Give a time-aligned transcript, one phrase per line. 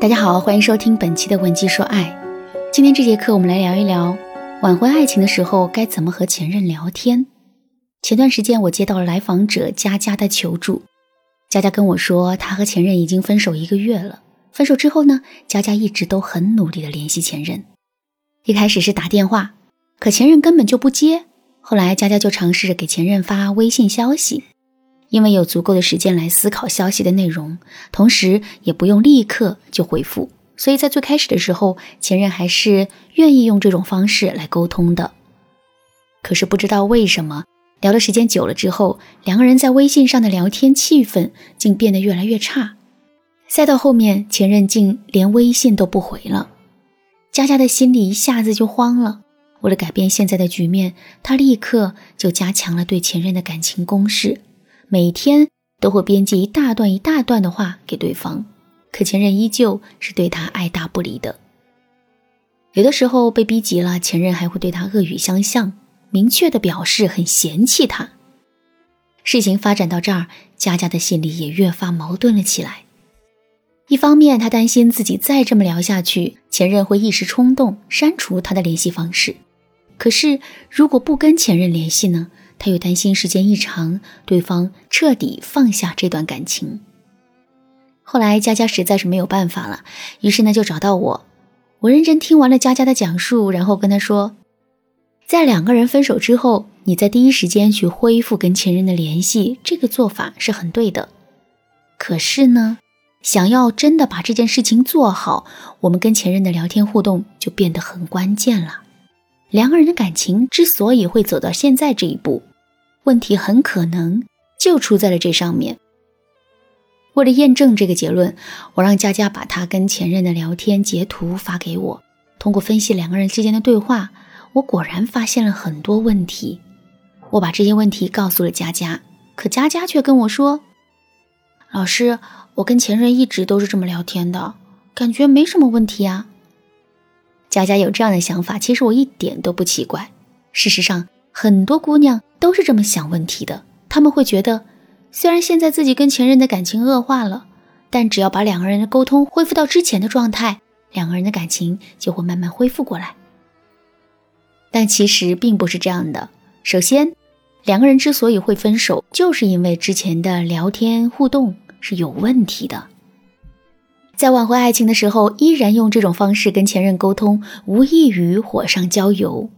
[0.00, 2.02] 大家好，欢迎收听本期的《文姬说爱》。
[2.72, 4.16] 今天这节课，我们来聊一聊
[4.60, 7.26] 挽回爱情的时候该怎么和前任聊天。
[8.02, 10.82] 前段时间，我接到了来访者佳佳的求助。
[11.48, 14.20] 佳佳跟我说，她和前任已经分手一个月了。
[14.52, 17.64] 分手之后呢，佳佳一直都很努力的联系前任。
[18.44, 19.54] 一开始是打电话，
[19.98, 21.24] 可前任根本就不接。
[21.60, 24.44] 后来，佳佳就尝试着给前任发微信消息。
[25.14, 27.56] 因为有足够的时间来思考消息的内容，
[27.92, 35.12] 同时也不用立刻就回复，所以在最开始的时候，前任还是愿意用这种方式来沟通的。
[36.20, 37.44] 可是不知道为什么，
[37.80, 42.74] 聊的时间久了之后，两个人在微信上的聊天气氛竟变得越来越差。
[43.48, 46.48] 再到后面，前任竟连微信都不回了，
[47.30, 49.20] 佳佳的心里一下子就慌了。
[49.60, 54.40] 为了改变现在的局面，她立刻就加强了对前任的感情攻势。
[54.94, 55.48] 每天
[55.80, 58.44] 都会编辑一大段一大段的话给对方，
[58.92, 61.34] 可前任依旧是对他爱答不理的。
[62.74, 65.72] 有的时候被逼急了，前任还会对他恶语相向，
[66.10, 68.10] 明确的表示很嫌弃他。
[69.24, 72.84] 事情发展到这儿，佳佳的心里也越发矛盾了起来。
[73.88, 79.34] 一方面，她担心自己再这么聊下去，前任会一时冲动删除她的联系方式。
[79.98, 80.38] 可是，
[80.70, 82.30] 如果不跟前任联系呢？
[82.58, 86.80] 他又担心时间一长，对方彻底放下这段感情。
[88.02, 89.84] 后来佳佳实在是没有办法了，
[90.20, 91.24] 于是呢就找到我。
[91.80, 94.34] 我认真听完了佳佳的讲述，然后跟她说，
[95.26, 101.08] 在两个人分手之后，你在第一时间去恢复跟前任的联系，这个做法是很对的。
[101.98, 102.78] 可是呢，
[103.22, 105.46] 想要真的把这件事情做好，
[105.80, 108.83] 我们跟前任的聊天互动就变得很关键了。
[109.54, 112.42] 两个人的感情之所以会走到现在这一步，
[113.04, 114.24] 问题很可能
[114.58, 115.78] 就出在了这上面。
[117.12, 118.34] 为了验证这个结论，
[118.74, 122.02] 我让佳佳把她跟前任的聊天截图发给我。
[122.40, 124.10] 通过分析两个人之间的对话，
[124.54, 126.60] 我果然发现了很多问题。
[127.30, 129.02] 我把这些问题告诉了佳佳，
[129.36, 130.62] 可佳佳却跟我说
[131.70, 132.18] ：“老师，
[132.56, 134.54] 我跟前任一直都是这么聊天的，
[134.96, 136.26] 感觉没什么问题啊。”
[137.54, 140.10] 佳佳有这样的想法，其实我一点都不奇怪。
[140.50, 143.62] 事实上，很多姑娘都是这么想问题的。
[143.88, 144.64] 她们会觉得，
[145.12, 147.46] 虽然现在自己跟前任的感情恶化了，
[147.90, 153.14] 但只要把两个人的沟通恢复到之前的状态，两个人的感情就会慢慢恢复过来。
[154.72, 156.30] 但其实并不是这样的。
[156.64, 157.12] 首先，
[157.64, 162.88] 两个人之所以会分手，就是因为之前的聊天互动是有问题的。
[164.16, 169.50] 在挽回爱情的时候，依然用这种方式跟前任沟通，无异于火上浇油。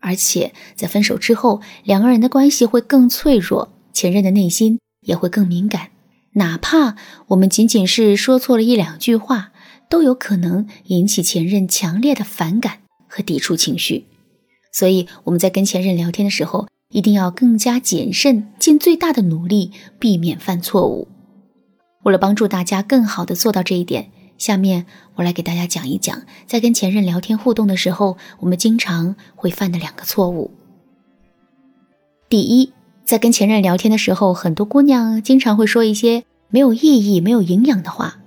[0.00, 5.90] 而且在分手之后，两个人的关系会更脆弱，前任的内心也会更敏感。
[6.34, 6.96] 哪怕
[7.28, 9.50] 我们仅仅是说错了一两句话，
[9.90, 14.06] 都有可能引起前任强烈的反感和抵触情绪。
[14.72, 21.08] 所以我们在跟前任聊天的时候，一定要更加谨慎，尽最大的努力避免犯错误。
[22.04, 24.86] 为了帮助大家更好的做到这一点，下面
[25.16, 30.52] 我来给大家讲一讲，在跟前任聊天互动的时候，我们经常会犯的两个错误。
[32.28, 32.72] 第一，
[33.04, 38.18] 在跟前任聊天的时候，很多姑娘经常会说一些没有意义、没有营养的话，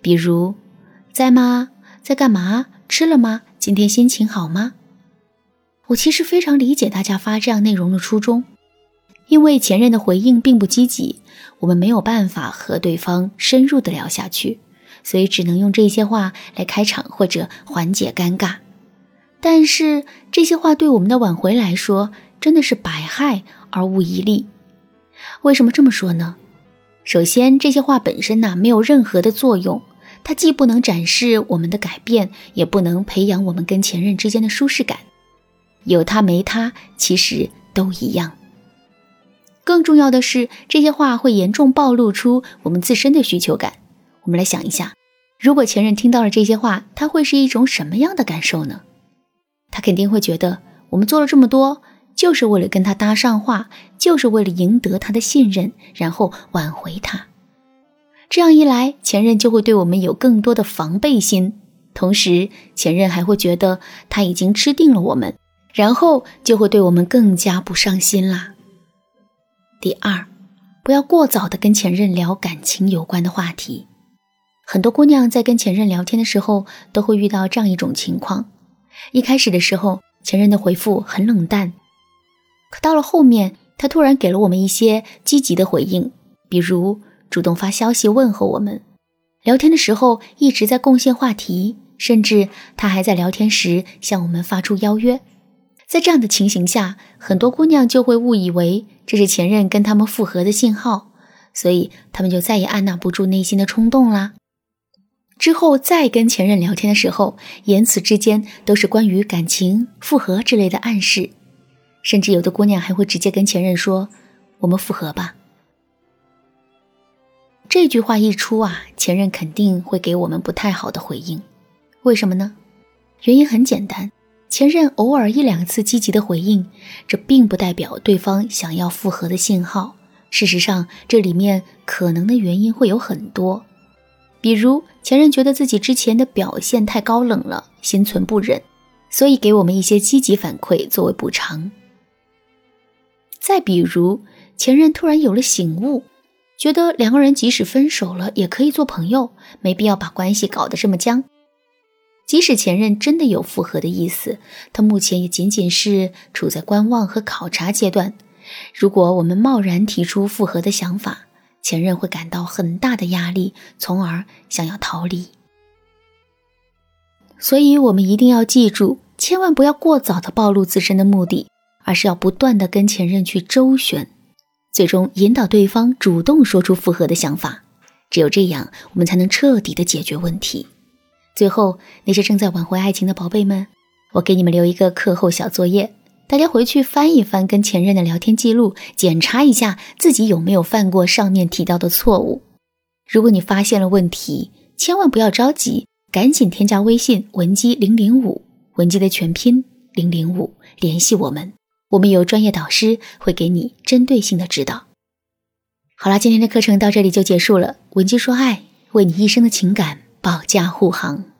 [0.00, 0.54] 比如
[1.12, 1.70] “在吗？
[2.02, 2.66] 在干嘛？
[2.88, 3.42] 吃了吗？
[3.58, 4.74] 今天心情好吗？”
[5.88, 8.44] 我其实非常理解大家发这样内容的初衷。
[9.32, 11.20] 因为前任的回应并不积极，
[11.60, 14.58] 我们没有办法和对方深入的聊下去，
[15.02, 18.56] 所以只能用这些话来开场或者缓解尴尬。
[19.40, 22.12] 但是这些话对我们的挽回来说
[22.42, 24.44] 真的是百害而无一利。
[25.40, 26.36] 为什么这么说呢？
[27.02, 29.80] 首先，这些话本身呢没有任何的作用，
[30.22, 34.98] 它既不能展示我们的改变，也不能培养我们跟前任之间的舒适感。
[35.84, 38.32] 有他没他，其实都一样。
[39.64, 43.74] 更重要的是，这些话会严重暴露出我们自身的需求感。
[44.24, 44.94] 我们来想一下，
[45.38, 48.82] 如果前任听到了这些话，他会是一种什么样的感受呢？
[49.70, 50.58] 他肯定会觉得
[50.90, 51.82] 我们做了这么多，
[52.14, 53.68] 就是为了跟他搭上话，
[53.98, 57.26] 就是为了赢得他的信任，然后挽回他。
[58.28, 61.54] 这样一来，前任就会对我们有更多的防备心，
[61.94, 65.34] 同时前任还会觉得他已经吃定了我们，
[65.72, 68.51] 然后就会对我们更加不上心啦。
[69.82, 70.26] 第二，
[70.84, 73.88] 不要过早的跟前任聊感情有关的话题。
[74.64, 78.48] 很多姑娘在跟前任聊天的时候，都会遇到这样一种情况：
[79.10, 81.72] 一开始的时候，前任的回复很冷淡，
[82.70, 86.12] 可到了后面，他突然给了我们一些积极的回应，
[86.48, 88.82] 比如主动发消息问候我们，
[89.42, 95.20] 聊天的时候一直在贡献话题，甚至他还在聊天时向我们发出邀约。
[95.92, 101.10] 在这样的情形下，很多姑娘就会误以为这是前任跟他们复合的信号，
[101.52, 104.32] 所以他们就再也按捺不住内心的冲动啦。
[105.36, 111.28] 之后再跟前任聊天的时候，言辞之间都是关于感情、复合之类的暗示，
[112.02, 114.08] 甚至有的姑娘还会直接跟前任说
[114.60, 115.34] ：“我们复合吧。”
[117.68, 121.42] 这句话一出啊，前任肯定会给我们不太好的回应。
[122.04, 122.56] 为什么呢？
[123.24, 124.10] 原因很简单，
[124.52, 126.66] 前任偶尔一两次积极的回应，
[127.08, 129.96] 这并不代表对方想要复合的信号。
[130.28, 133.64] 事实上，这里面可能的原因会有很多。
[134.42, 138.60] 比如前任觉得自己之前的表现太高冷了，心存不忍，
[139.08, 141.72] 所以给我们一些积极反馈作为补偿。
[143.40, 144.20] 再比如
[144.58, 146.02] 前任突然有了醒悟，
[146.58, 149.32] 觉得两个人即使分手了也可以做朋友，
[149.62, 151.24] 没必要把关系搞得这么僵。
[152.32, 154.38] 即使前任真的有复合的意思，
[154.72, 158.14] 他目前也仅仅是处在观望和考察阶段。
[158.74, 161.26] 如果我们贸然提出复合的想法，
[161.60, 165.28] 前任会感到很大的压力，从而想要逃离。
[167.38, 171.48] 所以，我们一定要记住，千万不要过早的暴露自身的目的，
[171.84, 174.08] 而是要不断的跟前任去周旋，
[174.72, 177.62] 最终引导对方主动说出复合的想法。
[178.08, 180.68] 只有这样，我们才能彻底的解决问题。
[181.34, 183.66] 最后，那些正在挽回爱情的宝贝们，
[184.12, 185.94] 我给你们留一个课后小作业。
[186.28, 192.42] 大家回去翻一翻跟前任的聊天记录，检查一下自己有没有犯过上面提到的错误。
[193.06, 198.42] 如果你发现了问题，千万不要着急，赶紧添加微信文姬零零五，
[198.76, 201.52] 文姬的全拼零零五，联系我们，
[201.90, 204.84] 我们有专业导师会给你针对性的指导。
[205.96, 207.76] 好啦，今天的课程到这里就结束了。
[207.94, 208.62] 文姬说爱，
[208.92, 211.31] 为你一生的情感保驾护航。